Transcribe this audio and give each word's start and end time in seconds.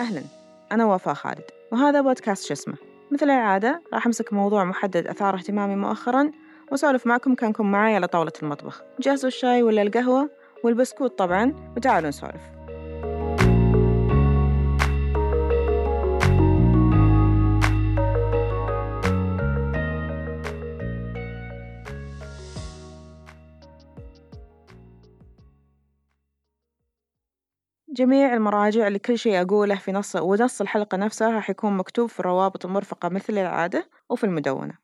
أهلا 0.00 0.22
أنا 0.72 0.84
وفاء 0.86 1.14
خالد 1.14 1.44
وهذا 1.72 2.00
بودكاست 2.00 2.46
شسمة 2.46 2.74
مثل 3.12 3.26
العادة 3.26 3.82
راح 3.92 4.06
أمسك 4.06 4.32
موضوع 4.32 4.64
محدد 4.64 5.06
أثار 5.06 5.34
اهتمامي 5.34 5.76
مؤخرا 5.76 6.30
وأسولف 6.72 7.06
معكم 7.06 7.34
كانكم 7.34 7.72
معاي 7.72 7.94
على 7.94 8.06
طاولة 8.06 8.32
المطبخ. 8.42 8.82
جهزوا 9.00 9.28
الشاي 9.28 9.62
ولا 9.62 9.82
القهوة 9.82 10.30
والبسكوت 10.64 11.18
طبعا 11.18 11.72
وتعالوا 11.76 12.08
نسولف. 12.08 12.55
جميع 27.96 28.34
المراجع 28.34 28.88
لكل 28.88 29.18
شيء 29.18 29.42
أقوله 29.42 29.74
في 29.74 29.92
نص 29.92 30.16
ونص 30.16 30.60
الحلقة 30.60 30.96
نفسها 30.96 31.30
راح 31.30 31.50
يكون 31.50 31.76
مكتوب 31.76 32.08
في 32.08 32.20
الروابط 32.20 32.66
المرفقة 32.66 33.08
مثل 33.08 33.38
العادة 33.38 33.90
وفي 34.10 34.24
المدونة. 34.24 34.74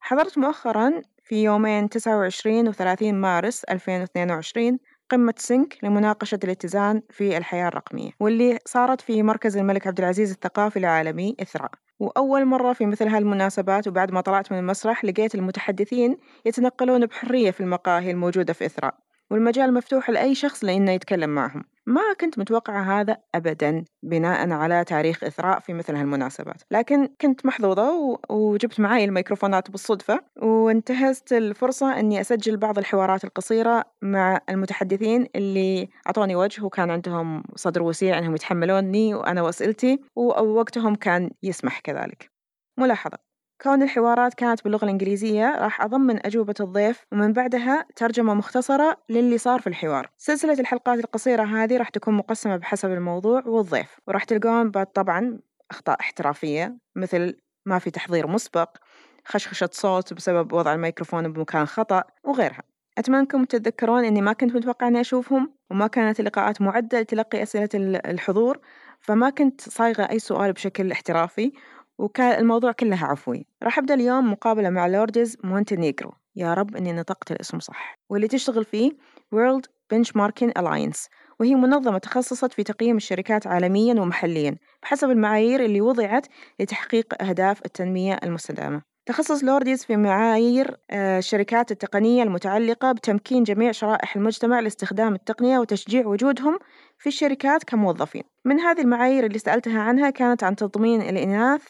حضرت 0.00 0.38
مؤخرا 0.38 1.02
في 1.24 1.42
يومين 1.42 1.88
تسعة 1.88 2.18
وعشرين 2.18 2.68
وثلاثين 2.68 3.14
مارس 3.14 3.64
ألفين 3.64 4.00
واثنين 4.00 4.30
وعشرين 4.30 4.78
قمة 5.10 5.34
سنك 5.36 5.78
لمناقشة 5.82 6.38
الاتزان 6.44 7.02
في 7.10 7.36
الحياة 7.36 7.68
الرقمية 7.68 8.10
واللي 8.20 8.58
صارت 8.64 9.00
في 9.00 9.22
مركز 9.22 9.56
الملك 9.56 9.86
عبد 9.86 9.98
العزيز 9.98 10.30
الثقافي 10.30 10.78
العالمي 10.78 11.36
إثراء. 11.42 11.70
وأول 11.98 12.44
مرة 12.44 12.72
في 12.72 12.86
مثل 12.86 13.08
هالمناسبات 13.08 13.88
وبعد 13.88 14.10
ما 14.12 14.20
طلعت 14.20 14.52
من 14.52 14.58
المسرح 14.58 15.04
لقيت 15.04 15.34
المتحدثين 15.34 16.16
يتنقلون 16.44 17.06
بحرية 17.06 17.50
في 17.50 17.60
المقاهي 17.60 18.10
الموجودة 18.10 18.52
في 18.52 18.66
إثراء. 18.66 19.05
والمجال 19.30 19.74
مفتوح 19.74 20.10
لأي 20.10 20.34
شخص 20.34 20.64
لأنه 20.64 20.92
يتكلم 20.92 21.30
معهم. 21.30 21.64
ما 21.86 22.00
كنت 22.20 22.38
متوقعة 22.38 23.00
هذا 23.00 23.16
أبدا 23.34 23.84
بناء 24.02 24.50
على 24.50 24.84
تاريخ 24.84 25.24
إثراء 25.24 25.60
في 25.60 25.72
مثل 25.72 25.96
هالمناسبات. 25.96 26.62
لكن 26.70 27.08
كنت 27.20 27.46
محظوظة 27.46 28.18
وجبت 28.30 28.80
معي 28.80 29.04
الميكروفونات 29.04 29.70
بالصدفة 29.70 30.20
وانتهزت 30.42 31.32
الفرصة 31.32 32.00
أني 32.00 32.20
أسجل 32.20 32.56
بعض 32.56 32.78
الحوارات 32.78 33.24
القصيرة 33.24 33.84
مع 34.02 34.40
المتحدثين 34.50 35.26
اللي 35.36 35.88
أعطوني 36.06 36.36
وجه 36.36 36.64
وكان 36.64 36.90
عندهم 36.90 37.42
صدر 37.56 37.82
وسيع 37.82 38.18
أنهم 38.18 38.34
يتحملوني 38.34 39.14
وأنا 39.14 39.42
وأسئلتي 39.42 40.00
ووقتهم 40.16 40.94
كان 40.94 41.30
يسمح 41.42 41.80
كذلك. 41.80 42.30
ملاحظة. 42.78 43.25
كون 43.62 43.82
الحوارات 43.82 44.34
كانت 44.34 44.64
باللغة 44.64 44.84
الإنجليزية 44.84 45.56
راح 45.58 45.82
أضمن 45.82 46.26
أجوبة 46.26 46.54
الضيف 46.60 47.04
ومن 47.12 47.32
بعدها 47.32 47.86
ترجمة 47.96 48.34
مختصرة 48.34 48.96
للي 49.08 49.38
صار 49.38 49.60
في 49.60 49.66
الحوار. 49.66 50.10
سلسلة 50.18 50.60
الحلقات 50.60 50.98
القصيرة 50.98 51.44
هذه 51.44 51.76
راح 51.76 51.88
تكون 51.88 52.14
مقسمة 52.14 52.56
بحسب 52.56 52.90
الموضوع 52.90 53.42
والضيف 53.46 54.00
وراح 54.06 54.24
تلقون 54.24 54.70
بعد 54.70 54.86
طبعا 54.86 55.38
أخطاء 55.70 56.00
احترافية 56.00 56.78
مثل 56.96 57.36
ما 57.66 57.78
في 57.78 57.90
تحضير 57.90 58.26
مسبق 58.26 58.76
خشخشة 59.24 59.68
صوت 59.72 60.14
بسبب 60.14 60.52
وضع 60.52 60.74
الميكروفون 60.74 61.32
بمكان 61.32 61.66
خطأ 61.66 62.04
وغيرها. 62.24 62.62
أتمنى 62.98 63.20
أنكم 63.20 63.44
تتذكرون 63.44 64.04
أني 64.04 64.20
ما 64.20 64.32
كنت 64.32 64.56
متوقع 64.56 64.88
أني 64.88 65.00
أشوفهم 65.00 65.54
وما 65.70 65.86
كانت 65.86 66.20
اللقاءات 66.20 66.62
معدة 66.62 67.00
لتلقي 67.00 67.42
أسئلة 67.42 67.68
الحضور 68.06 68.58
فما 69.00 69.30
كنت 69.30 69.60
صايغة 69.60 70.02
أي 70.02 70.18
سؤال 70.18 70.52
بشكل 70.52 70.92
احترافي 70.92 71.52
وكان 71.98 72.38
الموضوع 72.40 72.72
كله 72.72 73.04
عفوي. 73.04 73.46
راح 73.62 73.78
أبدأ 73.78 73.94
اليوم 73.94 74.32
مقابلة 74.32 74.70
مع 74.70 74.86
لوردز 74.86 75.36
مونتينيغرو 75.44 76.12
يا 76.36 76.54
رب 76.54 76.76
إني 76.76 76.92
نطقت 76.92 77.32
الاسم 77.32 77.58
صح. 77.60 77.98
واللي 78.10 78.28
تشتغل 78.28 78.64
فيه 78.64 78.90
World 79.34 79.62
Benchmarking 79.94 80.62
Alliance. 80.62 81.08
وهي 81.40 81.54
منظمة 81.54 81.98
تخصصت 81.98 82.52
في 82.52 82.62
تقييم 82.62 82.96
الشركات 82.96 83.46
عالميا 83.46 84.00
ومحليا 84.00 84.56
بحسب 84.82 85.10
المعايير 85.10 85.64
اللي 85.64 85.80
وضعت 85.80 86.26
لتحقيق 86.60 87.22
أهداف 87.22 87.64
التنمية 87.64 88.18
المستدامة. 88.22 88.82
تخصص 89.06 89.44
لورديز 89.44 89.84
في 89.84 89.96
معايير 89.96 90.76
الشركات 90.92 91.70
التقنية 91.70 92.22
المتعلقة 92.22 92.92
بتمكين 92.92 93.42
جميع 93.42 93.72
شرائح 93.72 94.16
المجتمع 94.16 94.60
لاستخدام 94.60 95.14
التقنية 95.14 95.58
وتشجيع 95.58 96.06
وجودهم 96.06 96.58
في 96.98 97.06
الشركات 97.06 97.64
كموظفين. 97.64 98.22
من 98.44 98.60
هذه 98.60 98.80
المعايير 98.80 99.26
اللي 99.26 99.38
سألتها 99.38 99.80
عنها 99.80 100.10
كانت 100.10 100.44
عن 100.44 100.56
تضمين 100.56 101.02
الإناث 101.02 101.62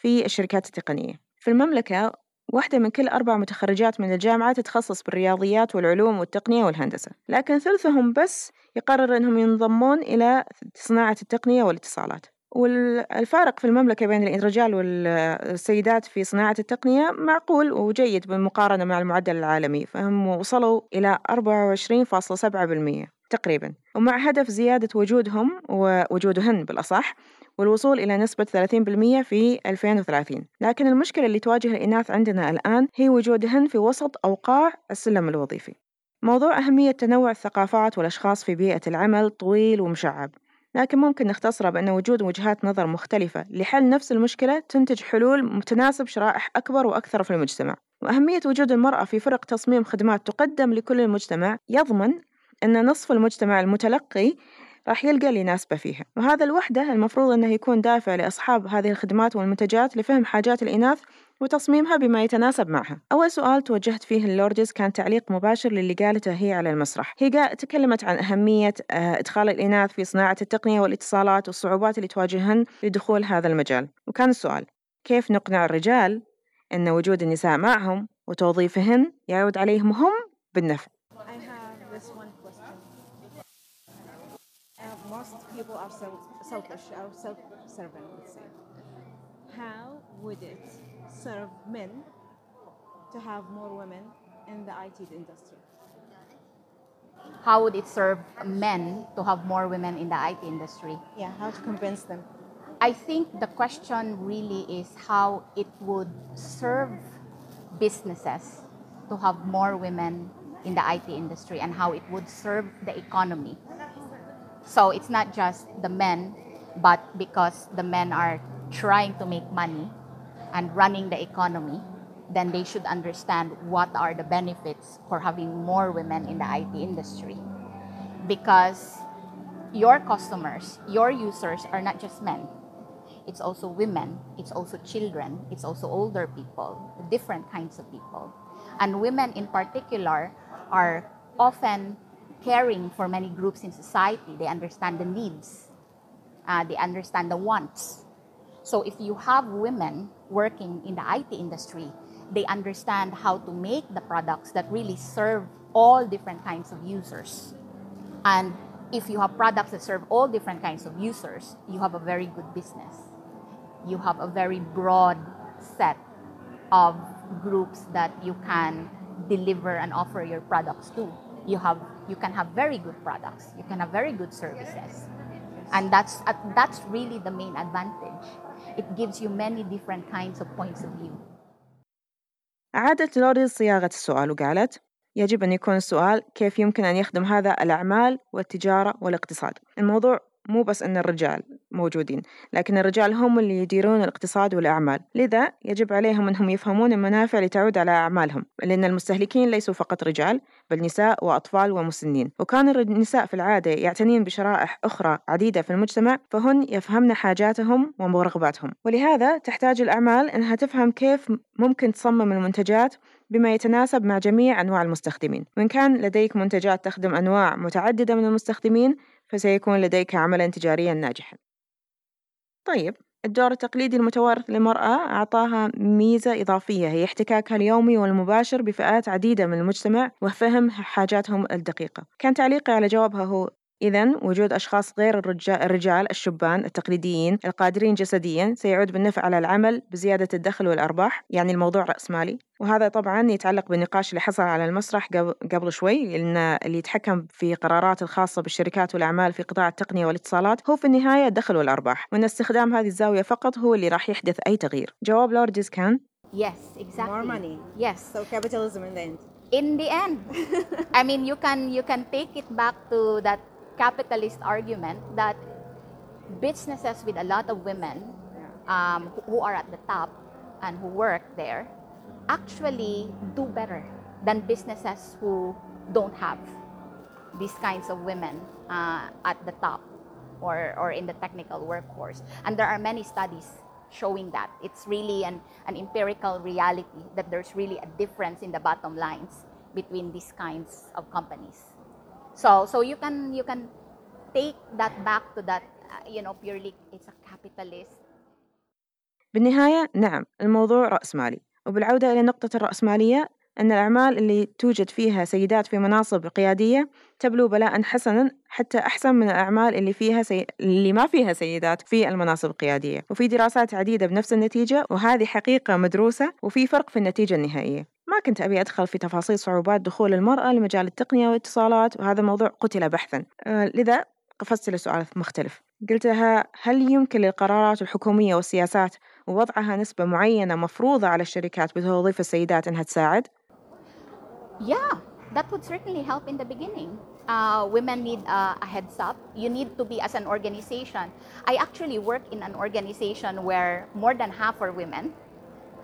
في 0.00 0.24
الشركات 0.24 0.66
التقنية. 0.66 1.14
في 1.36 1.50
المملكة 1.50 2.12
واحدة 2.52 2.78
من 2.78 2.90
كل 2.90 3.08
أربع 3.08 3.36
متخرجات 3.36 4.00
من 4.00 4.12
الجامعة 4.12 4.52
تتخصص 4.52 5.02
بالرياضيات 5.02 5.74
والعلوم 5.74 6.18
والتقنية 6.18 6.64
والهندسة. 6.64 7.10
لكن 7.28 7.58
ثلثهم 7.58 8.12
بس 8.12 8.52
يقرر 8.76 9.16
أنهم 9.16 9.38
ينضمون 9.38 9.98
إلى 9.98 10.44
صناعة 10.74 11.16
التقنية 11.22 11.62
والاتصالات. 11.62 12.26
والفارق 12.50 13.58
في 13.60 13.66
المملكة 13.66 14.06
بين 14.06 14.34
الرجال 14.34 14.74
والسيدات 14.74 16.04
في 16.04 16.24
صناعة 16.24 16.54
التقنية 16.58 17.10
معقول 17.10 17.72
وجيد 17.72 18.26
بالمقارنة 18.26 18.84
مع 18.84 18.98
المعدل 18.98 19.36
العالمي. 19.36 19.86
فهم 19.86 20.26
وصلوا 20.26 20.80
إلى 20.94 21.18
24.7% 21.30 23.08
تقريبا. 23.30 23.74
ومع 23.94 24.16
هدف 24.16 24.48
زيادة 24.48 24.88
وجودهم 24.94 25.62
ووجودهن 25.68 26.64
بالأصح 26.64 27.14
والوصول 27.58 28.00
إلى 28.00 28.16
نسبة 28.16 28.44
30% 28.44 29.22
في 29.22 29.58
2030 29.66 30.44
لكن 30.60 30.86
المشكلة 30.86 31.26
اللي 31.26 31.38
تواجه 31.38 31.68
الإناث 31.68 32.10
عندنا 32.10 32.50
الآن 32.50 32.88
هي 32.94 33.08
وجودهن 33.08 33.66
في 33.66 33.78
وسط 33.78 34.16
أوقاع 34.24 34.72
السلم 34.90 35.28
الوظيفي. 35.28 35.74
موضوع 36.22 36.58
أهمية 36.58 36.90
تنوع 36.90 37.30
الثقافات 37.30 37.98
والأشخاص 37.98 38.44
في 38.44 38.54
بيئة 38.54 38.80
العمل 38.86 39.30
طويل 39.30 39.80
ومشعب. 39.80 40.30
لكن 40.74 40.98
ممكن 40.98 41.26
نختصره 41.26 41.70
بأن 41.70 41.88
وجود 41.90 42.22
وجهات 42.22 42.64
نظر 42.64 42.86
مختلفة 42.86 43.46
لحل 43.50 43.88
نفس 43.88 44.12
المشكلة 44.12 44.62
تنتج 44.68 45.02
حلول 45.02 45.62
تناسب 45.62 46.06
شرائح 46.06 46.50
أكبر 46.56 46.86
وأكثر 46.86 47.22
في 47.22 47.30
المجتمع. 47.30 47.76
وأهمية 48.02 48.40
وجود 48.46 48.72
المرأة 48.72 49.04
في 49.04 49.20
فرق 49.20 49.44
تصميم 49.44 49.84
خدمات 49.84 50.26
تقدم 50.26 50.72
لكل 50.72 51.00
المجتمع 51.00 51.58
يضمن 51.68 52.12
أن 52.64 52.86
نصف 52.86 53.12
المجتمع 53.12 53.60
المتلقي 53.60 54.36
راح 54.88 55.04
يلقى 55.04 55.28
اللي 55.28 55.40
يناسبه 55.40 55.76
فيها. 55.76 56.04
وهذا 56.16 56.46
لوحده 56.46 56.92
المفروض 56.92 57.32
أنه 57.32 57.46
يكون 57.52 57.80
دافع 57.80 58.14
لأصحاب 58.14 58.66
هذه 58.66 58.90
الخدمات 58.90 59.36
والمنتجات 59.36 59.96
لفهم 59.96 60.24
حاجات 60.24 60.62
الإناث 60.62 61.00
وتصميمها 61.40 61.96
بما 61.96 62.24
يتناسب 62.24 62.68
معها. 62.68 63.00
أول 63.12 63.30
سؤال 63.30 63.62
توجهت 63.62 64.02
فيه 64.02 64.24
اللوردز 64.24 64.72
كان 64.72 64.92
تعليق 64.92 65.30
مباشر 65.30 65.72
للي 65.72 65.94
قالته 65.94 66.32
هي 66.32 66.52
على 66.52 66.70
المسرح. 66.70 67.14
هي 67.18 67.30
تكلمت 67.58 68.04
عن 68.04 68.18
أهمية 68.18 68.74
إدخال 68.90 69.48
الإناث 69.48 69.92
في 69.92 70.04
صناعة 70.04 70.36
التقنية 70.42 70.80
والاتصالات 70.80 71.48
والصعوبات 71.48 71.98
اللي 71.98 72.08
تواجههن 72.08 72.64
لدخول 72.82 73.24
هذا 73.24 73.48
المجال. 73.48 73.88
وكان 74.06 74.30
السؤال 74.30 74.66
كيف 75.04 75.30
نقنع 75.30 75.64
الرجال 75.64 76.22
أن 76.72 76.88
وجود 76.88 77.22
النساء 77.22 77.58
معهم 77.58 78.08
وتوظيفهن 78.28 79.12
يعود 79.28 79.58
عليهم 79.58 79.92
هم 79.92 80.12
بالنفع؟ 80.54 80.86
People 85.60 85.76
are 85.76 85.90
selfish 86.42 86.84
or 86.96 87.10
self-serving, 87.12 88.06
let's 88.16 88.32
say. 88.32 88.48
How 89.54 89.98
would 90.22 90.42
it 90.42 90.64
serve 91.22 91.50
men 91.68 91.90
to 93.12 93.20
have 93.20 93.44
more 93.50 93.76
women 93.76 94.04
in 94.48 94.64
the 94.64 94.72
IT 94.72 95.12
industry? 95.12 95.58
How 97.44 97.62
would 97.62 97.76
it 97.76 97.86
serve 97.86 98.20
men 98.46 99.04
to 99.16 99.22
have 99.22 99.44
more 99.44 99.68
women 99.68 99.98
in 99.98 100.08
the 100.08 100.16
IT 100.30 100.42
industry? 100.42 100.96
Yeah, 101.18 101.32
how 101.38 101.50
to 101.50 101.60
convince 101.60 102.04
them? 102.04 102.24
I 102.80 102.94
think 102.94 103.38
the 103.38 103.46
question 103.46 104.24
really 104.24 104.62
is 104.80 104.88
how 104.96 105.44
it 105.56 105.68
would 105.80 106.10
serve 106.34 106.88
businesses 107.78 108.62
to 109.10 109.16
have 109.18 109.44
more 109.44 109.76
women 109.76 110.30
in 110.64 110.74
the 110.74 110.84
IT 110.94 111.08
industry 111.08 111.60
and 111.60 111.74
how 111.74 111.92
it 111.92 112.02
would 112.10 112.28
serve 112.28 112.64
the 112.86 112.96
economy 112.96 113.58
so 114.64 114.90
it's 114.90 115.10
not 115.10 115.34
just 115.34 115.66
the 115.82 115.88
men, 115.88 116.34
but 116.76 117.00
because 117.18 117.68
the 117.74 117.82
men 117.82 118.12
are 118.12 118.40
trying 118.70 119.14
to 119.18 119.26
make 119.26 119.50
money 119.52 119.90
and 120.52 120.74
running 120.74 121.10
the 121.10 121.20
economy, 121.20 121.80
then 122.32 122.52
they 122.52 122.64
should 122.64 122.84
understand 122.86 123.50
what 123.66 123.90
are 123.94 124.14
the 124.14 124.22
benefits 124.24 124.98
for 125.08 125.18
having 125.18 125.64
more 125.64 125.90
women 125.90 126.26
in 126.28 126.38
the 126.38 126.46
IT 126.46 126.74
industry. 126.74 127.36
Because 128.26 128.98
your 129.72 130.00
customers, 130.00 130.78
your 130.88 131.10
users 131.10 131.66
are 131.72 131.82
not 131.82 132.00
just 132.00 132.22
men. 132.22 132.46
It's 133.26 133.40
also 133.40 133.68
women, 133.68 134.18
it's 134.38 134.50
also 134.50 134.78
children, 134.78 135.38
it's 135.50 135.64
also 135.64 135.88
older 135.88 136.26
people, 136.26 136.78
different 137.10 137.50
kinds 137.50 137.78
of 137.78 137.90
people. 137.90 138.32
And 138.78 139.00
women 139.00 139.32
in 139.34 139.46
particular 139.46 140.32
are 140.70 141.10
often 141.38 141.96
caring 142.44 142.90
for 142.90 143.08
many 143.08 143.28
groups 143.28 143.62
in 143.62 143.72
society. 143.72 144.36
They 144.38 144.46
understand 144.46 144.98
the 144.98 145.04
needs, 145.04 145.68
uh, 146.46 146.64
they 146.64 146.76
understand 146.76 147.30
the 147.30 147.36
wants. 147.36 148.04
So 148.62 148.82
if 148.82 148.94
you 148.98 149.14
have 149.14 149.46
women 149.46 150.10
working 150.28 150.82
in 150.86 150.94
the 150.94 151.02
IT 151.02 151.34
industry, 151.34 151.90
they 152.32 152.44
understand 152.44 153.14
how 153.14 153.38
to 153.38 153.52
make 153.52 153.84
the 153.94 154.00
products 154.00 154.52
that 154.52 154.70
really 154.70 154.96
serve 154.96 155.44
all 155.72 156.06
different 156.06 156.44
kinds 156.44 156.72
of 156.72 156.84
users. 156.86 157.54
And 158.24 158.54
if 158.92 159.08
you 159.08 159.20
have 159.20 159.36
products 159.36 159.70
that 159.70 159.82
serve 159.82 160.02
all 160.10 160.28
different 160.28 160.62
kinds 160.62 160.84
of 160.84 160.98
users, 160.98 161.56
you 161.68 161.78
have 161.78 161.94
a 161.94 161.98
very 161.98 162.26
good 162.26 162.54
business. 162.54 162.96
You 163.86 163.98
have 163.98 164.20
a 164.20 164.26
very 164.26 164.60
broad 164.60 165.18
set 165.76 165.96
of 166.72 166.96
groups 167.42 167.86
that 167.92 168.12
you 168.22 168.34
can 168.44 168.90
deliver 169.28 169.76
and 169.76 169.92
offer 169.92 170.22
your 170.22 170.40
products 170.40 170.90
to. 170.90 171.12
You 171.46 171.58
have 171.58 171.80
you 172.10 172.16
can 172.16 172.32
have 172.38 172.48
very 172.62 172.78
good 172.86 172.98
products. 173.06 173.44
You 173.58 173.64
can 173.70 173.78
have 173.82 173.90
very 174.00 174.12
good 174.20 174.32
services, 174.42 174.92
and 175.72 175.84
that's 175.94 176.14
uh, 176.26 176.34
that's 176.58 176.78
really 176.96 177.18
the 177.26 177.34
main 177.42 177.54
advantage. 177.64 178.26
It 178.80 178.86
gives 179.00 179.16
you 179.22 179.28
many 179.44 179.62
different 179.74 180.04
kinds 180.16 180.36
of 180.42 180.46
points 180.56 180.80
of 180.86 180.90
view. 181.02 181.16
أعادت 182.74 183.16
لوري 183.16 183.48
صياغة 183.48 183.86
السؤال 183.86 184.30
وقالت 184.30 184.80
يجب 185.16 185.42
أن 185.42 185.52
يكون 185.52 185.76
السؤال 185.76 186.22
كيف 186.34 186.58
يمكن 186.58 186.84
أن 186.84 186.96
يخدم 186.96 187.24
هذا 187.24 187.56
الأعمال 187.62 188.18
والتجارة 188.32 188.94
والاقتصاد 189.00 189.58
الموضوع 189.78 190.20
مو 190.50 190.62
بس 190.62 190.82
أن 190.82 190.96
الرجال 190.96 191.42
موجودين 191.72 192.22
لكن 192.52 192.78
الرجال 192.78 193.14
هم 193.14 193.38
اللي 193.38 193.58
يديرون 193.58 194.02
الاقتصاد 194.02 194.54
والأعمال. 194.54 195.00
لذا 195.14 195.52
يجب 195.64 195.92
عليهم 195.92 196.28
أنهم 196.28 196.50
يفهمون 196.50 196.92
المنافع 196.92 197.38
اللي 197.38 197.48
تعود 197.48 197.78
على 197.78 197.90
أعمالهم 197.90 198.46
لأن 198.64 198.84
المستهلكين 198.84 199.50
ليسوا 199.50 199.74
فقط 199.74 200.04
رجال 200.04 200.40
بل 200.70 200.80
نساء 200.80 201.24
وأطفال 201.24 201.72
ومسنين. 201.72 202.30
وكان 202.38 202.68
النساء 202.68 203.26
في 203.26 203.34
العادة 203.34 203.70
يعتنين 203.70 204.24
بشرائح 204.24 204.78
أخرى 204.84 205.18
عديدة 205.28 205.62
في 205.62 205.70
المجتمع 205.70 206.18
فهن 206.30 206.66
يفهمن 206.68 207.14
حاجاتهم 207.14 207.94
ورغباتهم 207.98 208.70
ولهذا 208.84 209.38
تحتاج 209.38 209.80
الأعمال 209.80 210.30
أنها 210.30 210.56
تفهم 210.56 210.90
كيف 210.90 211.32
ممكن 211.58 211.92
تصمم 211.92 212.32
المنتجات 212.32 212.94
بما 213.30 213.54
يتناسب 213.54 214.04
مع 214.04 214.18
جميع 214.18 214.60
أنواع 214.60 214.82
المستخدمين. 214.82 215.44
وإن 215.56 215.68
كان 215.68 215.96
لديك 215.96 216.36
منتجات 216.36 216.84
تخدم 216.84 217.14
أنواع 217.14 217.56
متعددة 217.56 218.14
من 218.14 218.24
المستخدمين 218.24 218.96
فسيكون 219.30 219.80
لديك 219.80 220.14
عملا 220.14 220.46
تجاريا 220.46 220.94
ناجحا. 220.94 221.36
طيب 222.66 222.96
الدور 223.24 223.50
التقليدي 223.52 223.96
المتوارث 223.96 224.50
للمرأة 224.50 225.10
أعطاها 225.10 225.70
ميزة 225.76 226.40
إضافية 226.40 226.88
هي 226.88 227.04
احتكاكها 227.04 227.56
اليومي 227.56 227.98
والمباشر 227.98 228.62
بفئات 228.62 229.08
عديدة 229.08 229.46
من 229.46 229.58
المجتمع 229.58 230.10
وفهم 230.22 230.70
حاجاتهم 230.70 231.46
الدقيقة. 231.52 232.06
كان 232.18 232.34
تعليقي 232.34 232.72
على 232.72 232.86
جوابها 232.86 233.24
هو 233.24 233.50
إذا 233.82 234.16
وجود 234.22 234.52
أشخاص 234.52 234.92
غير 234.98 235.18
الرجال, 235.48 236.10
الشبان 236.10 236.64
التقليديين 236.64 237.38
القادرين 237.44 237.94
جسديا 237.94 238.54
سيعود 238.56 238.92
بالنفع 238.92 239.22
على 239.22 239.38
العمل 239.38 239.82
بزيادة 239.90 240.28
الدخل 240.34 240.68
والأرباح 240.68 241.24
يعني 241.30 241.52
الموضوع 241.52 241.84
رأسمالي 241.84 242.38
وهذا 242.60 242.88
طبعا 242.88 243.30
يتعلق 243.30 243.68
بالنقاش 243.68 244.10
اللي 244.10 244.20
حصل 244.20 244.42
على 244.42 244.64
المسرح 244.64 245.08
قبل 245.52 245.72
شوي 245.72 246.18
لأن 246.18 246.36
اللي 246.36 246.78
يتحكم 246.78 247.26
في 247.30 247.54
قرارات 247.54 248.02
الخاصة 248.02 248.42
بالشركات 248.42 248.94
والأعمال 248.94 249.32
في 249.32 249.42
قطاع 249.42 249.68
التقنية 249.68 250.06
والاتصالات 250.06 250.70
هو 250.70 250.76
في 250.76 250.84
النهاية 250.84 251.26
الدخل 251.26 251.56
والأرباح 251.56 252.06
وأن 252.12 252.24
استخدام 252.24 252.74
هذه 252.74 252.86
الزاوية 252.86 253.22
فقط 253.22 253.58
هو 253.58 253.74
اللي 253.74 253.88
راح 253.88 254.10
يحدث 254.10 254.38
أي 254.46 254.56
تغيير 254.56 254.94
جواب 255.02 255.32
لوردز 255.32 255.68
كان 255.68 256.00
Yes, 256.32 256.78
exactly. 256.78 257.10
More 257.10 257.24
money. 257.24 257.58
Yes. 257.76 257.98
So 258.12 258.24
capitalism 258.24 258.84
in 258.84 258.94
the 258.94 259.00
end. 259.00 259.18
In 259.50 259.76
the 259.76 259.88
end, 259.90 260.18
I 260.94 261.02
mean, 261.02 261.24
you 261.24 261.34
can 261.34 261.72
you 261.76 261.82
can 261.82 262.06
take 262.12 262.36
it 262.36 262.48
back 262.56 262.76
to 262.90 263.20
that 263.26 263.40
capitalist 263.80 264.36
argument 264.44 265.00
that 265.16 265.40
businesses 266.44 267.00
with 267.08 267.16
a 267.16 267.24
lot 267.24 267.48
of 267.48 267.64
women 267.64 268.04
um, 268.68 269.08
who 269.24 269.40
are 269.40 269.54
at 269.54 269.64
the 269.72 269.80
top 269.88 270.12
and 270.60 270.78
who 270.78 270.86
work 270.88 271.24
there 271.36 271.66
actually 272.28 273.08
do 273.34 273.48
better 273.56 273.80
than 274.24 274.40
businesses 274.44 275.16
who 275.18 275.56
don't 275.96 276.14
have 276.14 276.38
these 277.40 277.56
kinds 277.64 277.88
of 277.88 278.04
women 278.04 278.38
uh, 278.68 279.08
at 279.24 279.40
the 279.46 279.52
top 279.64 279.80
or, 280.42 280.76
or 280.76 280.92
in 280.92 281.06
the 281.06 281.14
technical 281.14 281.64
workforce. 281.64 282.22
And 282.44 282.56
there 282.58 282.66
are 282.66 282.78
many 282.78 283.02
studies 283.02 283.48
showing 283.90 284.30
that. 284.32 284.50
It's 284.62 284.86
really 284.86 285.24
an, 285.24 285.40
an 285.66 285.76
empirical 285.76 286.38
reality 286.38 287.00
that 287.16 287.30
there's 287.30 287.56
really 287.56 287.78
a 287.78 287.86
difference 287.96 288.42
in 288.42 288.52
the 288.52 288.60
bottom 288.60 288.94
lines 288.94 289.46
between 289.74 290.12
these 290.12 290.32
kinds 290.36 290.84
of 290.94 291.10
companies. 291.10 291.64
So 292.34 292.66
so 292.66 292.82
you 292.82 292.96
can 292.96 293.34
you 293.34 293.44
can 293.44 293.68
take 294.34 294.56
that 294.78 294.94
back 295.04 295.22
to 295.34 295.42
that 295.42 295.62
uh, 295.90 296.08
you 296.14 296.22
know 296.22 296.34
purely 296.34 296.74
it's 296.92 297.08
a 297.08 297.14
capitalist. 297.28 297.98
بالنهاية 299.34 299.90
نعم 299.94 300.24
الموضوع 300.40 300.88
رأسمالي 300.88 301.40
وبالعودة 301.66 302.12
إلى 302.12 302.22
نقطة 302.22 302.56
الرأسمالية 302.56 303.28
أن 303.60 303.72
الأعمال 303.72 304.18
اللي 304.18 304.46
توجد 304.58 304.90
فيها 304.90 305.24
سيدات 305.24 305.66
في 305.66 305.78
مناصب 305.78 306.26
قيادية 306.26 306.88
تبلو 307.18 307.48
بلاء 307.48 307.82
حسنا 307.82 308.30
حتى 308.48 308.78
أحسن 308.78 309.14
من 309.14 309.30
الأعمال 309.30 309.74
اللي 309.74 309.92
فيها 309.92 310.22
سي... 310.22 310.46
اللي 310.60 310.92
ما 310.92 311.06
فيها 311.06 311.32
سيدات 311.32 311.82
في 311.82 312.08
المناصب 312.08 312.50
القيادية. 312.50 313.04
وفي 313.10 313.28
دراسات 313.28 313.74
عديدة 313.74 314.06
بنفس 314.06 314.32
النتيجة 314.32 314.86
وهذه 314.90 315.24
حقيقة 315.24 315.76
مدروسة 315.76 316.32
وفي 316.42 316.66
فرق 316.66 316.90
في 316.90 316.98
النتيجة 316.98 317.34
النهائية. 317.34 317.86
ما 318.20 318.24
كنت 318.24 318.40
أبي 318.40 318.60
أدخل 318.60 318.86
في 318.86 318.98
تفاصيل 318.98 319.38
صعوبات 319.38 319.80
دخول 319.80 320.14
المرأة 320.14 320.52
لمجال 320.52 320.86
التقنية 320.86 321.28
والاتصالات 321.28 322.00
وهذا 322.00 322.22
موضوع 322.22 322.48
قتل 322.48 322.88
بحثا 322.88 323.24
آه 323.46 323.70
لذا 323.74 324.04
قفزت 324.38 324.70
لسؤال 324.70 325.06
مختلف 325.16 325.62
قلت 325.90 326.06
لها 326.06 326.44
هل 326.62 326.92
يمكن 326.92 327.20
للقرارات 327.20 327.82
الحكومية 327.82 328.34
والسياسات 328.34 328.96
ووضعها 329.26 329.76
نسبة 329.76 330.04
معينة 330.04 330.54
مفروضة 330.54 331.08
على 331.08 331.22
الشركات 331.22 331.78
بتوظيف 331.78 332.20
السيدات 332.20 332.68
إنها 332.68 332.82
تساعد؟ 332.82 333.26
Yeah, 334.60 334.94
that 335.34 335.50
would 335.50 335.64
certainly 335.64 336.02
help 336.02 336.28
in 336.28 336.36
the 336.36 336.44
beginning. 336.44 336.98
Uh, 337.28 337.68
women 337.72 338.04
need 338.04 338.20
uh, 338.26 338.66
a 338.66 338.66
heads 338.66 338.96
up. 338.98 339.16
You 339.34 339.48
need 339.48 339.78
to 339.78 339.84
be 339.84 340.00
as 340.00 340.14
an 340.14 340.26
organization. 340.26 341.06
I 341.46 341.54
actually 341.54 341.98
work 341.98 342.22
in 342.32 342.42
an 342.42 342.54
organization 342.54 343.32
where 343.48 343.88
more 343.94 344.14
than 344.14 344.30
half 344.30 344.60
are 344.60 344.72
women. 344.72 345.04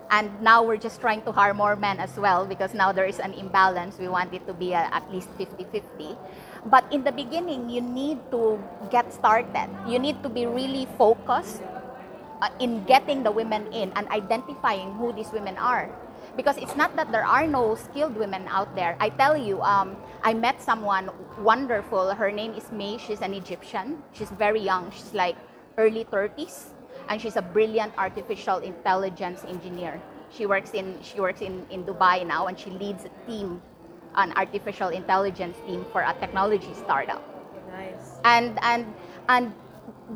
And 0.09 0.31
now 0.41 0.63
we're 0.63 0.79
just 0.79 1.01
trying 1.01 1.21
to 1.23 1.31
hire 1.31 1.53
more 1.53 1.75
men 1.75 1.99
as 1.99 2.15
well 2.17 2.45
because 2.45 2.73
now 2.73 2.91
there 2.91 3.05
is 3.05 3.19
an 3.19 3.33
imbalance. 3.33 3.97
We 3.99 4.07
want 4.07 4.33
it 4.33 4.47
to 4.47 4.53
be 4.53 4.73
uh, 4.73 4.87
at 4.91 5.03
least 5.11 5.29
50 5.37 5.65
50. 5.65 6.15
But 6.65 6.85
in 6.91 7.03
the 7.03 7.11
beginning, 7.11 7.69
you 7.69 7.81
need 7.81 8.19
to 8.31 8.59
get 8.89 9.13
started. 9.13 9.69
You 9.87 9.99
need 9.99 10.23
to 10.23 10.29
be 10.29 10.45
really 10.45 10.87
focused 10.97 11.61
uh, 12.41 12.49
in 12.59 12.83
getting 12.85 13.23
the 13.23 13.31
women 13.31 13.67
in 13.73 13.91
and 13.95 14.07
identifying 14.09 14.93
who 14.95 15.11
these 15.11 15.31
women 15.31 15.57
are 15.57 15.91
because 16.35 16.57
it's 16.57 16.75
not 16.75 16.95
that 16.95 17.11
there 17.11 17.25
are 17.25 17.47
no 17.47 17.75
skilled 17.75 18.15
women 18.15 18.45
out 18.47 18.75
there. 18.75 18.95
I 18.99 19.09
tell 19.09 19.35
you, 19.35 19.61
um, 19.61 19.97
I 20.23 20.33
met 20.33 20.61
someone 20.61 21.09
wonderful. 21.39 22.13
Her 22.13 22.31
name 22.31 22.53
is 22.53 22.71
May. 22.71 22.97
She's 22.97 23.21
an 23.21 23.33
Egyptian. 23.33 24.03
She's 24.13 24.29
very 24.29 24.61
young. 24.61 24.91
She's 24.91 25.13
like 25.13 25.35
early 25.77 26.05
30s, 26.05 26.73
and 27.09 27.21
she's 27.21 27.35
a 27.35 27.41
brilliant 27.41 27.93
artificial 27.97 28.57
intelligence 28.59 29.43
engineer. 29.47 30.01
She 30.29 30.45
works 30.45 30.71
in 30.71 30.99
she 31.01 31.21
works 31.21 31.41
in, 31.41 31.65
in 31.69 31.83
Dubai 31.83 32.25
now, 32.25 32.47
and 32.47 32.59
she 32.59 32.69
leads 32.69 33.05
a 33.05 33.11
team, 33.25 33.61
an 34.15 34.33
artificial 34.35 34.89
intelligence 34.89 35.57
team 35.65 35.85
for 35.91 36.01
a 36.01 36.13
technology 36.19 36.73
startup. 36.73 37.23
Nice. 37.71 38.19
And 38.23 38.59
and 38.61 38.93
and 39.29 39.53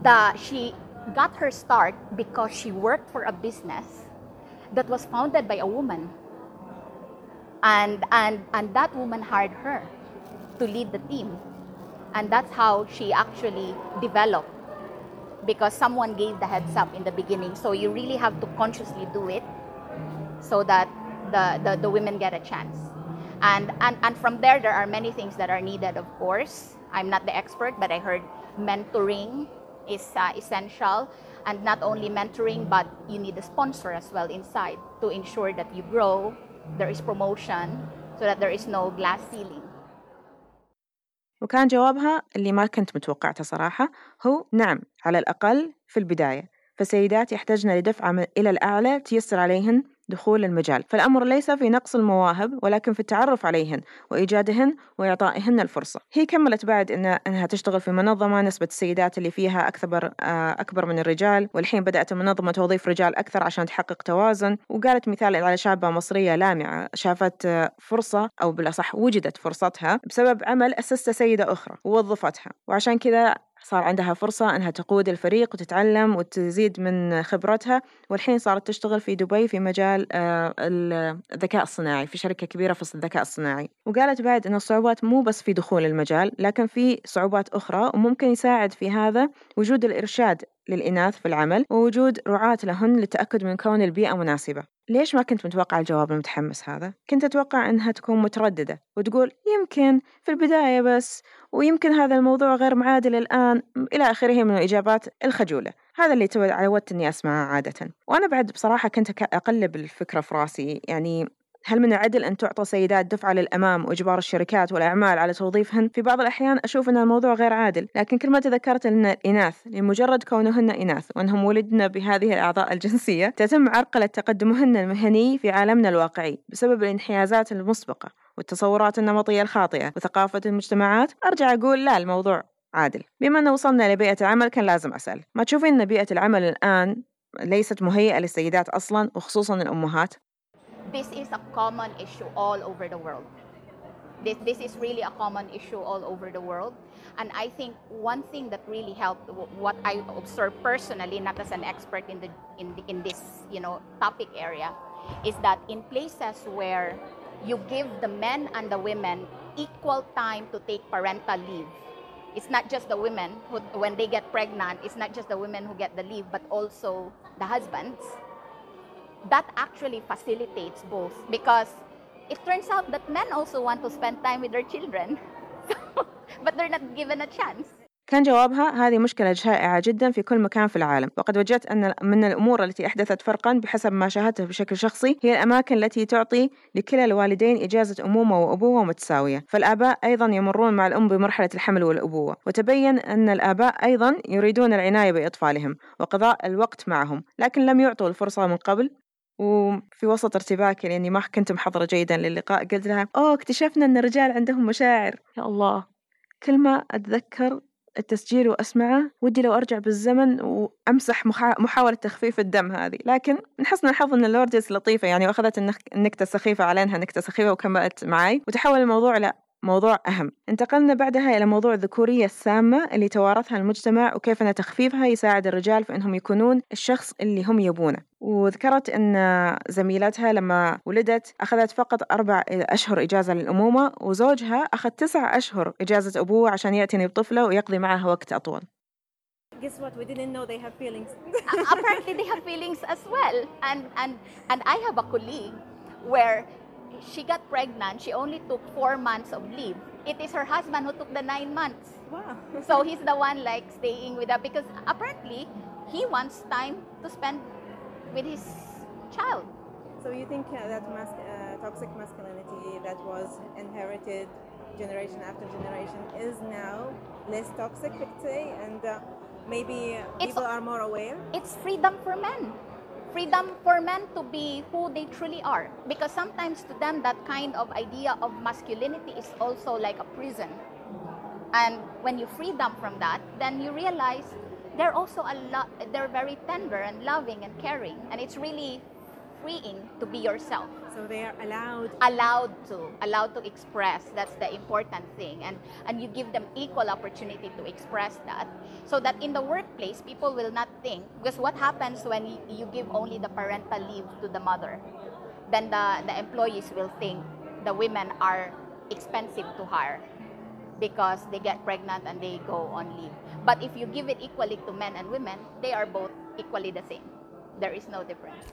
the 0.03 0.35
she 0.35 0.75
got 1.15 1.35
her 1.37 1.51
start 1.51 1.95
because 2.15 2.51
she 2.51 2.71
worked 2.71 3.09
for 3.09 3.23
a 3.23 3.31
business 3.31 4.05
that 4.73 4.87
was 4.87 5.05
founded 5.05 5.47
by 5.47 5.57
a 5.57 5.65
woman. 5.65 6.09
And, 7.63 8.03
and, 8.11 8.43
and 8.53 8.73
that 8.73 8.95
woman 8.95 9.21
hired 9.21 9.51
her 9.51 9.87
to 10.59 10.65
lead 10.67 10.91
the 10.91 10.99
team. 10.99 11.37
And 12.13 12.29
that's 12.29 12.51
how 12.51 12.85
she 12.85 13.13
actually 13.13 13.75
developed 14.01 14.49
because 15.45 15.73
someone 15.73 16.15
gave 16.15 16.39
the 16.39 16.47
heads 16.47 16.75
up 16.75 16.93
in 16.95 17.03
the 17.03 17.11
beginning. 17.11 17.55
So 17.55 17.71
you 17.71 17.91
really 17.91 18.17
have 18.17 18.39
to 18.41 18.47
consciously 18.57 19.07
do 19.13 19.29
it 19.29 19.43
so 20.39 20.63
that 20.63 20.89
the, 21.31 21.61
the, 21.63 21.81
the 21.81 21.89
women 21.89 22.17
get 22.17 22.33
a 22.33 22.39
chance. 22.39 22.77
And, 23.41 23.71
and, 23.81 23.97
and 24.03 24.17
from 24.17 24.39
there, 24.39 24.59
there 24.59 24.73
are 24.73 24.85
many 24.85 25.11
things 25.11 25.35
that 25.37 25.49
are 25.49 25.61
needed, 25.61 25.97
of 25.97 26.05
course. 26.19 26.75
I'm 26.91 27.09
not 27.09 27.25
the 27.25 27.35
expert, 27.35 27.79
but 27.79 27.91
I 27.91 27.99
heard 27.99 28.21
mentoring 28.59 29.47
is 29.87 30.11
uh, 30.15 30.31
essential 30.35 31.09
and 31.45 31.63
not 31.63 31.81
only 31.81 32.09
mentoring 32.09 32.69
but 32.69 32.87
you 33.09 33.17
need 33.17 33.37
a 33.37 33.41
sponsor 33.41 33.91
as 33.91 34.11
well 34.11 34.29
inside 34.29 34.77
to 35.01 35.09
ensure 35.09 35.53
that 35.53 35.73
you 35.75 35.81
grow 35.83 36.35
there 36.77 36.89
is 36.89 37.01
promotion 37.01 37.81
so 38.17 38.25
that 38.25 38.39
there 38.39 38.51
is 38.51 38.67
no 38.67 38.91
glass 38.91 39.19
ceiling 39.31 39.63
وكان 41.41 41.67
جوابها 41.67 42.21
اللي 42.35 42.51
ما 42.51 42.65
كنت 42.65 42.95
متوقعته 42.95 43.43
صراحة 43.43 43.91
هو 44.27 44.45
نعم 44.51 44.79
على 45.05 45.19
الأقل 45.19 45.73
في 45.87 45.99
البداية. 45.99 46.49
فالسيدات 46.75 47.31
يحتاجن 47.31 47.71
لدفعة 47.77 48.27
إلى 48.37 48.49
الأعلى 48.49 48.99
تيسر 48.99 49.39
عليهن 49.39 49.83
دخول 50.11 50.45
المجال. 50.45 50.83
فالأمر 50.89 51.23
ليس 51.23 51.51
في 51.51 51.69
نقص 51.69 51.95
المواهب 51.95 52.59
ولكن 52.63 52.93
في 52.93 52.99
التعرف 52.99 53.45
عليهن 53.45 53.81
وإيجادهن 54.11 54.75
وإعطائهن 54.97 55.59
الفرصة. 55.59 55.99
هي 56.13 56.25
كملت 56.25 56.65
بعد 56.65 56.91
إن 56.91 57.05
أنها 57.05 57.45
تشتغل 57.45 57.81
في 57.81 57.91
منظمة 57.91 58.41
نسبة 58.41 58.67
السيدات 58.71 59.17
اللي 59.17 59.31
فيها 59.31 59.67
أكثر 59.67 60.05
آه، 60.19 60.51
أكبر 60.51 60.85
من 60.85 60.99
الرجال 60.99 61.49
والحين 61.53 61.83
بدأت 61.83 62.11
المنظمة 62.11 62.51
توظيف 62.51 62.87
رجال 62.87 63.15
أكثر 63.15 63.43
عشان 63.43 63.65
تحقق 63.65 64.01
توازن. 64.01 64.57
وقالت 64.69 65.07
مثال 65.07 65.35
على 65.35 65.57
شابة 65.57 65.89
مصرية 65.89 66.35
لامعة 66.35 66.89
شافت 66.93 67.45
آه، 67.45 67.71
فرصة 67.79 68.29
أو 68.41 68.51
بالأصح 68.51 68.95
وجدت 68.95 69.37
فرصتها 69.37 69.99
بسبب 70.09 70.41
عمل 70.45 70.73
أسسته 70.73 71.11
سيدة 71.11 71.51
أخرى 71.51 71.77
ووظفتها. 71.83 72.51
وعشان 72.67 72.97
كذا 72.97 73.35
صار 73.63 73.83
عندها 73.83 74.13
فرصة 74.13 74.55
أنها 74.55 74.71
تقود 74.71 75.09
الفريق 75.09 75.49
وتتعلم 75.53 76.15
وتزيد 76.15 76.79
من 76.79 77.23
خبرتها 77.23 77.81
والحين 78.09 78.37
صارت 78.39 78.67
تشتغل 78.67 79.01
في 79.01 79.15
دبي 79.15 79.47
في 79.47 79.59
مجال 79.59 80.07
آه، 80.11 80.53
الذكاء 80.59 81.63
الصناعي 81.63 82.07
في 82.07 82.17
شركة 82.17 82.47
كبيرة 82.47 82.73
في 82.73 82.95
الذكاء 82.95 83.21
الصناعي. 83.21 83.69
وقالت 83.85 84.21
بعد 84.21 84.47
أن 84.47 84.55
الصعوبات 84.55 85.03
مو 85.03 85.21
بس 85.21 85.41
في 85.43 85.53
دخول 85.53 85.85
المجال 85.85 86.31
لكن 86.39 86.67
في 86.67 87.01
صعوبات 87.05 87.49
أخرى 87.49 87.91
وممكن 87.93 88.27
يساعد 88.27 88.73
في 88.73 88.91
هذا 88.91 89.29
وجود 89.57 89.85
الإرشاد 89.85 90.43
للإناث 90.69 91.17
في 91.17 91.27
العمل 91.27 91.65
ووجود 91.69 92.19
رعاة 92.27 92.57
لهن 92.63 92.95
للتأكد 92.95 93.43
من 93.43 93.55
كون 93.55 93.81
البيئة 93.81 94.13
مناسبة. 94.13 94.63
ليش 94.89 95.15
ما 95.15 95.21
كنت 95.21 95.45
متوقع 95.45 95.79
الجواب 95.79 96.11
المتحمس 96.11 96.69
هذا؟ 96.69 96.93
كنت 97.09 97.23
أتوقع 97.23 97.69
أنها 97.69 97.91
تكون 97.91 98.21
مترددة 98.21 98.81
وتقول 98.97 99.31
يمكن 99.57 100.01
في 100.23 100.31
البداية 100.31 100.81
بس 100.81 101.23
ويمكن 101.51 101.91
هذا 101.91 102.15
الموضوع 102.15 102.55
غير 102.55 102.75
معادل 102.75 103.15
الآن 103.15 103.61
إلى 103.93 104.03
آخره 104.11 104.43
من 104.43 104.57
الإجابات 104.57 105.05
الخجولة. 105.25 105.71
هذا 105.95 106.13
اللي 106.13 106.27
تعودت 106.27 106.91
إني 106.91 107.09
أسمعه 107.09 107.45
عادة. 107.45 107.91
وأنا 108.07 108.27
بعد 108.27 108.51
بصراحة 108.51 108.89
كنت 108.89 109.21
أقلب 109.21 109.75
الفكرة 109.75 110.21
في 110.21 110.35
رأسي 110.35 110.81
يعني 110.87 111.27
هل 111.65 111.79
من 111.79 111.93
العدل 111.93 112.23
أن 112.23 112.37
تعطى 112.37 112.65
سيدات 112.65 113.05
دفعة 113.05 113.33
للأمام 113.33 113.85
وإجبار 113.85 114.17
الشركات 114.17 114.71
والأعمال 114.71 115.19
على 115.19 115.33
توظيفهن؟ 115.33 115.89
في 115.93 116.01
بعض 116.01 116.21
الأحيان 116.21 116.59
أشوف 116.63 116.89
أن 116.89 116.97
الموضوع 116.97 117.33
غير 117.33 117.53
عادل، 117.53 117.87
لكن 117.95 118.17
كل 118.17 118.29
ما 118.29 118.39
تذكرت 118.39 118.85
أن 118.85 119.05
الإناث 119.05 119.57
لمجرد 119.65 120.23
كونهن 120.23 120.69
إناث 120.69 121.07
وأنهم 121.15 121.43
ولدن 121.43 121.87
بهذه 121.87 122.33
الأعضاء 122.33 122.73
الجنسية 122.73 123.27
تتم 123.27 123.69
عرقلة 123.69 124.05
تقدمهن 124.05 124.77
المهني 124.77 125.37
في 125.37 125.49
عالمنا 125.49 125.89
الواقعي 125.89 126.43
بسبب 126.49 126.83
الانحيازات 126.83 127.51
المسبقة 127.51 128.09
والتصورات 128.37 128.99
النمطية 128.99 129.41
الخاطئة 129.41 129.91
وثقافة 129.95 130.41
المجتمعات. 130.45 131.11
أرجع 131.25 131.53
أقول 131.53 131.85
لا 131.85 131.97
الموضوع 131.97 132.43
عادل. 132.73 133.03
بما 133.21 133.39
أن 133.39 133.47
وصلنا 133.47 133.93
لبيئة 133.93 134.17
العمل 134.21 134.47
كان 134.47 134.65
لازم 134.65 134.93
أسأل. 134.93 135.23
ما 135.35 135.43
تشوفين 135.43 135.81
أن 135.81 135.85
بيئة 135.85 136.07
العمل 136.11 136.43
الآن 136.43 137.03
ليست 137.39 137.81
مهيئة 137.81 138.19
للسيدات 138.19 138.69
أصلا 138.69 139.11
وخصوصا 139.15 139.55
الأمهات؟ 139.55 140.13
This 140.91 141.07
is 141.11 141.27
a 141.31 141.39
common 141.53 141.91
issue 141.99 142.27
all 142.35 142.61
over 142.63 142.87
the 142.87 142.97
world. 142.97 143.25
This, 144.23 144.37
this 144.45 144.59
is 144.59 144.77
really 144.77 145.01
a 145.01 145.09
common 145.11 145.49
issue 145.49 145.79
all 145.79 146.05
over 146.05 146.29
the 146.29 146.39
world. 146.39 146.75
And 147.17 147.31
I 147.33 147.49
think 147.49 147.75
one 147.89 148.23
thing 148.23 148.49
that 148.49 148.61
really 148.67 148.93
helped, 148.93 149.29
what 149.57 149.75
I 149.83 150.03
observed 150.15 150.61
personally, 150.61 151.19
not 151.19 151.39
as 151.39 151.51
an 151.51 151.63
expert 151.63 152.07
in, 152.07 152.19
the, 152.19 152.29
in, 152.59 152.75
the, 152.75 152.83
in 152.87 153.01
this 153.01 153.19
you 153.51 153.59
know, 153.59 153.81
topic 153.99 154.27
area, 154.35 154.71
is 155.25 155.35
that 155.41 155.59
in 155.69 155.81
places 155.83 156.45
where 156.45 156.99
you 157.45 157.59
give 157.67 157.87
the 158.01 158.07
men 158.07 158.49
and 158.53 158.71
the 158.71 158.77
women 158.77 159.25
equal 159.57 160.05
time 160.15 160.47
to 160.51 160.59
take 160.59 160.81
parental 160.91 161.39
leave, 161.49 161.67
it's 162.35 162.49
not 162.49 162.69
just 162.69 162.87
the 162.87 162.95
women 162.95 163.31
who, 163.49 163.59
when 163.77 163.95
they 163.95 164.07
get 164.07 164.31
pregnant, 164.31 164.79
it's 164.83 164.95
not 164.95 165.13
just 165.13 165.29
the 165.29 165.37
women 165.37 165.65
who 165.65 165.73
get 165.73 165.95
the 165.95 166.03
leave, 166.03 166.25
but 166.31 166.41
also 166.49 167.11
the 167.39 167.45
husbands 167.45 167.97
that 169.29 169.45
actually 169.55 170.01
facilitates 170.07 170.83
both. 170.89 171.13
Because 171.29 171.69
it 172.29 172.39
turns 172.45 172.69
out 172.69 172.89
that 172.91 173.09
men 173.09 173.31
also 173.31 173.61
want 173.61 173.83
to 173.83 173.89
spend 173.89 174.23
time 174.23 174.41
with 174.41 174.51
their 174.51 174.63
children. 174.63 175.19
But 176.43 176.57
they're 176.57 176.69
not 176.69 176.95
given 176.95 177.21
a 177.21 177.27
chance. 177.27 177.67
كان 178.07 178.23
جوابها 178.23 178.87
هذه 178.87 178.99
مشكلة 178.99 179.33
شائعة 179.33 179.81
جدا 179.85 180.11
في 180.11 180.21
كل 180.21 180.39
مكان 180.39 180.67
في 180.67 180.75
العالم. 180.75 181.09
وقد 181.17 181.37
وجدت 181.37 181.65
أن 181.65 181.93
من 182.01 182.23
الأمور 182.23 182.63
التي 182.63 182.85
أحدثت 182.85 183.21
فرقا 183.21 183.53
بحسب 183.53 183.93
ما 183.93 184.09
شاهدته 184.09 184.45
بشكل 184.45 184.77
شخصي 184.77 185.17
هي 185.23 185.33
الأماكن 185.33 185.75
التي 185.75 186.05
تعطي 186.05 186.49
لكلا 186.75 187.05
الوالدين 187.05 187.63
إجازة 187.63 188.05
أمومة 188.05 188.39
وأبوة 188.39 188.83
متساوية. 188.83 189.45
فالآباء 189.49 189.99
أيضا 190.03 190.25
يمرون 190.25 190.73
مع 190.73 190.87
الأم 190.87 191.07
بمرحلة 191.07 191.49
الحمل 191.53 191.83
والأبوة. 191.83 192.35
وتبين 192.47 192.99
أن 192.99 193.29
الآباء 193.29 193.85
أيضا 193.85 194.15
يريدون 194.29 194.73
العناية 194.73 195.11
بأطفالهم 195.11 195.75
وقضاء 195.99 196.45
الوقت 196.45 196.89
معهم 196.89 197.23
لكن 197.39 197.65
لم 197.65 197.79
يعطوا 197.79 198.07
الفرصة 198.07 198.47
من 198.47 198.57
قبل 198.57 198.89
وفي 199.41 200.07
وسط 200.07 200.35
ارتباكي 200.35 200.87
لأني 200.87 201.09
ما 201.09 201.21
كنت 201.35 201.51
محضرة 201.51 201.85
جيدا 201.85 202.17
للقاء 202.17 202.65
قلت 202.65 202.87
لها 202.87 203.07
أوه 203.15 203.33
اكتشفنا 203.33 203.85
أن 203.85 203.97
الرجال 203.97 204.31
عندهم 204.31 204.65
مشاعر. 204.65 205.15
يا 205.37 205.43
الله. 205.43 205.85
كل 206.43 206.57
ما 206.57 206.83
أتذكر 206.91 207.61
التسجيل 207.99 208.49
وأسمعه 208.49 209.11
ودي 209.21 209.41
لو 209.41 209.53
أرجع 209.53 209.79
بالزمن 209.79 210.41
وأمسح 210.41 211.25
محاولة 211.59 211.95
تخفيف 211.95 212.39
الدم 212.39 212.71
هذه. 212.71 212.97
لكن 213.05 213.37
من 213.59 213.65
حسن 213.65 213.87
الحظ 213.87 214.13
أن 214.13 214.25
اللورديس 214.25 214.71
لطيفة 214.71 215.07
يعني 215.07 215.27
وأخذت 215.27 215.57
النكتة 215.93 216.23
السخيفة 216.23 216.63
على 216.63 216.83
أنها 216.83 216.97
نكتة 216.97 217.21
سخيفة 217.21 217.51
وكملت 217.51 218.05
معي 218.05 218.41
وتحول 218.47 218.79
الموضوع 218.79 219.17
إلى 219.17 219.33
موضوع 219.63 219.97
أهم. 220.07 220.31
انتقلنا 220.49 220.93
بعدها 220.93 221.37
إلى 221.37 221.45
موضوع 221.45 221.73
الذكورية 221.73 222.25
السامة 222.25 222.85
اللي 222.93 223.09
توارثها 223.09 223.57
المجتمع 223.57 224.15
وكيف 224.15 224.43
أن 224.43 224.53
تخفيفها 224.53 225.05
يساعد 225.05 225.47
الرجال 225.47 225.83
في 225.83 225.95
أنهم 225.95 226.15
يكونون 226.15 226.61
الشخص 226.71 227.13
اللي 227.21 227.43
هم 227.43 227.59
يبونه. 227.59 228.10
وذكرت 228.21 228.89
أن 228.89 229.57
زميلتها 229.69 230.33
لما 230.33 230.79
ولدت 230.85 231.35
أخذت 231.41 231.71
فقط 231.71 232.11
أربع 232.11 232.43
أشهر 232.49 233.01
إجازة 233.01 233.33
للأمومة 233.33 233.91
وزوجها 234.01 234.63
أخذ 234.63 234.89
تسع 234.89 235.37
أشهر 235.37 235.73
إجازة 235.81 236.19
أبوه 236.19 236.51
عشان 236.51 236.73
يعتني 236.73 237.07
بطفله 237.07 237.45
ويقضي 237.45 237.79
معها 237.79 238.07
وقت 238.07 238.33
أطول 238.33 238.61
guess 239.61 239.79
what? 239.79 239.95
We 239.95 240.05
didn't 240.05 240.33
know 240.33 240.43
they 240.43 240.57
have 240.57 240.73
feelings. 240.73 241.09
Apparently, 241.73 242.13
they 242.13 242.25
have 242.33 242.43
feelings 242.43 242.79
as 242.93 243.01
well. 243.15 243.37
And 243.69 243.81
and 244.01 244.11
and 244.49 244.59
I 244.65 244.77
have 244.85 244.97
a 244.97 245.05
colleague 245.13 245.53
where 246.13 246.39
she 247.11 247.21
got 247.23 247.41
pregnant, 247.49 248.01
she 248.01 248.11
only 248.13 248.39
took 248.49 248.61
four 248.73 248.97
months 248.97 249.31
of 249.37 249.41
leave. 249.59 249.77
It 250.11 250.17
is 250.19 250.31
her 250.37 250.45
husband 250.45 250.81
who 250.87 250.93
took 250.93 251.13
the 251.13 251.21
nine 251.21 251.53
months. 251.53 251.87
Wow. 252.11 252.35
so 252.67 252.83
he's 252.83 252.99
the 252.99 253.15
one 253.15 253.37
like 253.43 253.63
staying 253.71 254.17
with 254.17 254.29
her 254.29 254.37
because 254.37 254.65
apparently 254.85 255.47
he 255.93 256.05
wants 256.07 256.43
time 256.51 256.75
to 257.03 257.09
spend 257.09 257.39
with 258.13 258.25
his 258.25 258.43
child. 259.15 259.45
So 260.03 260.09
you 260.11 260.25
think 260.25 260.47
uh, 260.49 260.67
that 260.67 260.89
mas- 260.89 261.13
uh, 261.13 261.57
toxic 261.61 261.89
masculinity 261.95 262.79
that 262.83 262.97
was 263.05 263.39
inherited 263.57 264.27
generation 264.77 265.21
after 265.21 265.45
generation 265.45 266.01
is 266.19 266.35
now 266.49 266.89
less 267.29 267.47
toxic, 267.57 267.93
say, 268.21 268.51
and 268.63 268.83
uh, 268.83 268.99
maybe 269.47 269.97
people 270.19 270.43
are 270.43 270.61
more 270.61 270.79
aware? 270.81 271.17
It's 271.33 271.55
freedom 271.61 271.97
for 272.03 272.15
men 272.15 272.53
freedom 273.11 273.51
for 273.63 273.81
men 273.81 274.07
to 274.15 274.23
be 274.23 274.63
who 274.71 274.91
they 274.93 275.05
truly 275.05 275.41
are. 275.43 275.69
Because 275.87 276.11
sometimes 276.11 276.63
to 276.63 276.73
them, 276.79 277.03
that 277.03 277.15
kind 277.25 277.55
of 277.55 277.69
idea 277.71 278.17
of 278.21 278.31
masculinity 278.41 279.11
is 279.11 279.33
also 279.39 279.73
like 279.75 279.99
a 279.99 280.03
prison. 280.15 280.49
And 281.53 281.79
when 282.01 282.17
you 282.17 282.27
free 282.37 282.51
them 282.53 282.75
from 282.79 282.97
that, 282.99 283.19
then 283.39 283.61
you 283.61 283.71
realize 283.71 284.23
they're 284.77 284.93
also 284.93 285.21
a 285.21 285.35
lot, 285.51 285.69
they're 285.91 286.07
very 286.07 286.37
tender 286.47 286.77
and 286.77 287.03
loving 287.03 287.43
and 287.43 287.57
caring. 287.59 287.97
And 288.11 288.21
it's 288.21 288.37
really 288.37 288.81
freeing 289.41 289.89
to 289.99 290.05
be 290.05 290.19
yourself. 290.19 290.69
So 290.95 291.07
they 291.07 291.23
are 291.23 291.33
allowed 291.41 291.91
allowed 292.01 292.53
to 292.67 292.91
allowed 293.01 293.33
to 293.35 293.41
express. 293.41 294.11
That's 294.15 294.33
the 294.37 294.53
important 294.53 295.05
thing, 295.17 295.43
and 295.43 295.57
and 295.87 296.01
you 296.01 296.07
give 296.07 296.31
them 296.31 296.45
equal 296.55 296.89
opportunity 296.89 297.49
to 297.57 297.63
express 297.65 298.19
that, 298.25 298.47
so 298.85 298.99
that 298.99 299.15
in 299.23 299.33
the 299.33 299.41
workplace 299.41 300.03
people 300.05 300.35
will 300.35 300.51
not 300.51 300.69
think 300.83 301.03
because 301.19 301.39
what 301.39 301.55
happens 301.55 302.03
when 302.03 302.27
you, 302.27 302.67
give 302.71 302.87
only 302.91 303.17
the 303.17 303.29
parental 303.29 303.79
leave 303.87 304.05
to 304.21 304.27
the 304.27 304.39
mother, 304.39 304.79
then 305.49 305.71
the 305.71 306.03
the 306.05 306.15
employees 306.19 306.71
will 306.75 306.91
think 306.99 307.23
the 307.65 307.73
women 307.73 308.11
are 308.19 308.51
expensive 308.91 309.47
to 309.55 309.63
hire 309.63 310.03
because 310.81 311.21
they 311.31 311.39
get 311.49 311.57
pregnant 311.63 312.03
and 312.09 312.17
they 312.25 312.35
go 312.47 312.59
on 312.77 312.85
leave. 312.97 313.15
But 313.45 313.57
if 313.67 313.71
you 313.79 313.85
give 313.97 314.07
it 314.13 314.19
equally 314.27 314.57
to 314.65 314.71
men 314.73 314.93
and 314.99 315.05
women, 315.15 315.37
they 315.61 315.73
are 315.79 315.85
both 315.85 316.11
equally 316.41 316.71
the 316.71 316.83
same. 316.89 317.05
There 317.61 317.73
is 317.79 317.85
no 317.95 318.03
difference. 318.03 318.45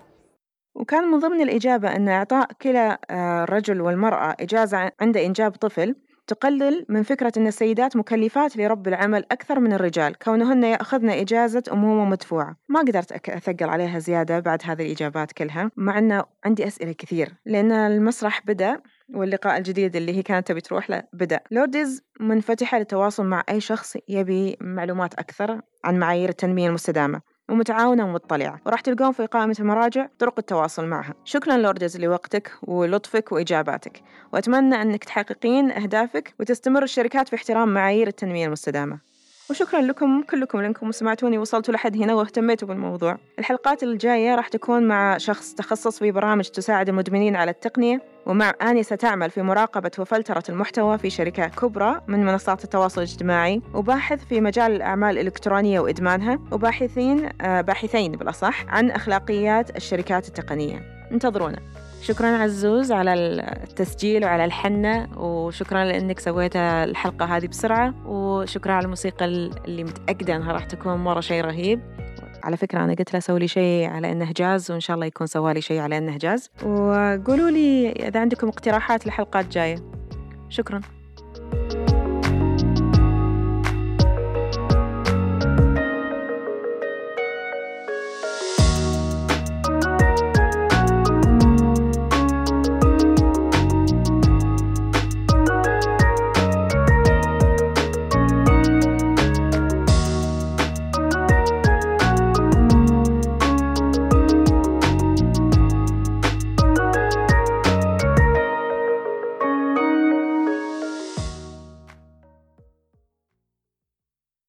وكان 0.75 1.04
من 1.04 1.18
ضمن 1.18 1.40
الإجابة 1.40 1.97
أن 1.97 2.08
إعطاء 2.08 2.49
كلا 2.62 3.00
آه، 3.11 3.44
الرجل 3.44 3.80
والمرأة 3.80 4.37
إجازة 4.40 4.90
عند 5.00 5.16
إنجاب 5.16 5.52
طفل 5.52 5.94
تقلل 6.26 6.87
من 6.88 7.02
فكرة 7.02 7.32
أن 7.37 7.47
السيدات 7.47 7.97
مكلفات 7.97 8.56
لرب 8.56 8.88
العمل 8.88 9.25
أكثر 9.32 9.61
من 9.61 9.73
الرجال 9.73 10.18
كونهن 10.18 10.64
يأخذن 10.64 11.11
إجازة 11.11 11.62
أمومة 11.73 12.04
مدفوعة 12.04 12.56
ما 12.68 12.80
قدرت 12.80 13.28
أثقل 13.28 13.68
عليها 13.68 13.99
زيادة 13.99 14.40
بعد 14.40 14.62
هذه 14.64 14.87
الإجابات 14.87 15.32
كلها 15.32 15.70
مع 15.76 15.99
أنه 15.99 16.25
عندي 16.44 16.66
أسئلة 16.66 16.92
كثير 16.92 17.35
لأن 17.47 17.73
المسرح 17.73 18.47
بدأ 18.47 18.80
واللقاء 19.15 19.59
الجديد 19.59 19.97
اللي 19.97 20.17
هي 20.17 20.23
كانت 20.23 20.49
تبي 20.49 20.61
تروح 20.61 20.91
له 20.91 21.03
بدأ. 21.12 21.41
لورديز 21.50 22.03
منفتحة 22.21 22.79
للتواصل 22.79 23.27
مع 23.27 23.43
أي 23.49 23.61
شخص 23.61 23.97
يبي 24.09 24.57
معلومات 24.61 25.15
أكثر 25.15 25.61
عن 25.85 25.99
معايير 25.99 26.29
التنمية 26.29 26.69
المستدامة 26.69 27.21
ومتعاونة 27.49 28.07
ومطلعة 28.07 28.61
وراح 28.67 28.81
تلقون 28.81 29.12
في 29.12 29.27
قائمة 29.27 29.57
المراجع 29.61 30.09
طرق 30.19 30.35
التواصل 30.38 30.87
معها. 30.87 31.15
شكرا 31.25 31.57
لورديز 31.57 31.97
لوقتك 31.97 32.53
ولطفك 32.62 33.33
وإجاباتك 33.33 34.03
وأتمنى 34.33 34.83
أنك 34.83 35.05
تحققين 35.05 35.71
أهدافك 35.71 36.35
وتستمر 36.41 36.83
الشركات 36.83 37.29
في 37.29 37.37
احترام 37.37 37.75
معايير 37.75 38.07
التنمية 38.07 38.47
المستدامة. 38.47 39.08
وشكرا 39.50 39.81
لكم 39.81 40.23
كلكم 40.23 40.61
لأنكم 40.61 40.93
سمعتوني 40.93 41.38
وصلتوا 41.38 41.75
لحد 41.75 41.97
هنا 41.97 42.14
واهتميتوا 42.14 42.69
بالموضوع. 42.69 43.19
الحلقات 43.38 43.83
الجاية 43.83 44.35
راح 44.35 44.49
تكون 44.49 44.88
مع 44.88 45.19
شخص 45.19 45.55
تخصص 45.55 45.99
في 45.99 46.11
برامج 46.11 46.45
تساعد 46.45 46.88
المدمنين 46.88 47.37
على 47.37 47.50
التقنية 47.50 48.02
ومع 48.26 48.52
آنسة 48.62 48.97
تعمل 48.97 49.31
في 49.31 49.43
مراقبة 49.43 49.90
وفلترة 49.99 50.43
المحتوى 50.49 50.99
في 50.99 51.11
شركة 51.11 51.47
كبرى 51.47 52.00
من 52.09 52.25
منصات 52.25 52.64
التواصل 52.64 53.00
الاجتماعي 53.00 53.62
وباحث 53.75 54.25
في 54.25 54.40
مجال 54.40 54.73
الأعمال 54.73 55.19
الإلكترونية 55.19 55.81
وإدمانها 55.81 56.38
وباحثين 56.52 57.28
آه 57.40 57.61
باحثين 57.61 58.12
بالأصح 58.12 58.67
عن 58.69 58.90
أخلاقيات 58.90 59.76
الشركات 59.76 60.28
التقنية. 60.28 60.98
انتظرونا. 61.12 61.59
شكرا 62.03 62.27
عزوز 62.27 62.93
على 62.93 63.15
التسجيل 63.15 64.25
وعلى 64.25 64.45
الحنة 64.45 65.09
وشكرا 65.17 65.85
لأنك 65.85 66.19
سويت 66.21 66.57
الحلقة 66.57 67.37
هذه 67.37 67.47
بسرعة 67.47 67.95
وشكرا 68.07 68.73
على 68.73 68.85
الموسيقى 68.85 69.25
اللي 69.25 69.85
متأكدة 69.85 70.37
أنها 70.37 70.53
راح 70.53 70.65
تكون 70.65 70.95
مرة 70.95 71.21
شيء 71.21 71.45
رهيب. 71.45 71.81
على 72.45 72.57
فكرة 72.57 72.85
أنا 72.85 72.95
قلت 72.95 73.15
له 73.15 73.21
سوي 73.21 73.38
لي 73.38 73.49
شيء 73.49 73.88
على 73.88 74.12
إنه 74.12 74.33
جاز 74.33 74.71
وإن 74.71 74.81
شاء 74.81 74.95
الله 74.95 75.07
يكون 75.07 75.27
سوى 75.26 75.47
لي 75.47 75.61
شيء 75.61 75.81
على 75.81 75.99
إنه 75.99 76.17
جاز. 76.17 76.50
وقولوا 76.62 77.50
لي 77.50 77.93
إذا 77.93 78.21
عندكم 78.21 78.49
اقتراحات 78.49 79.07
لحلقات 79.07 79.49
جاية 79.49 79.77
شكراً. 80.49 80.81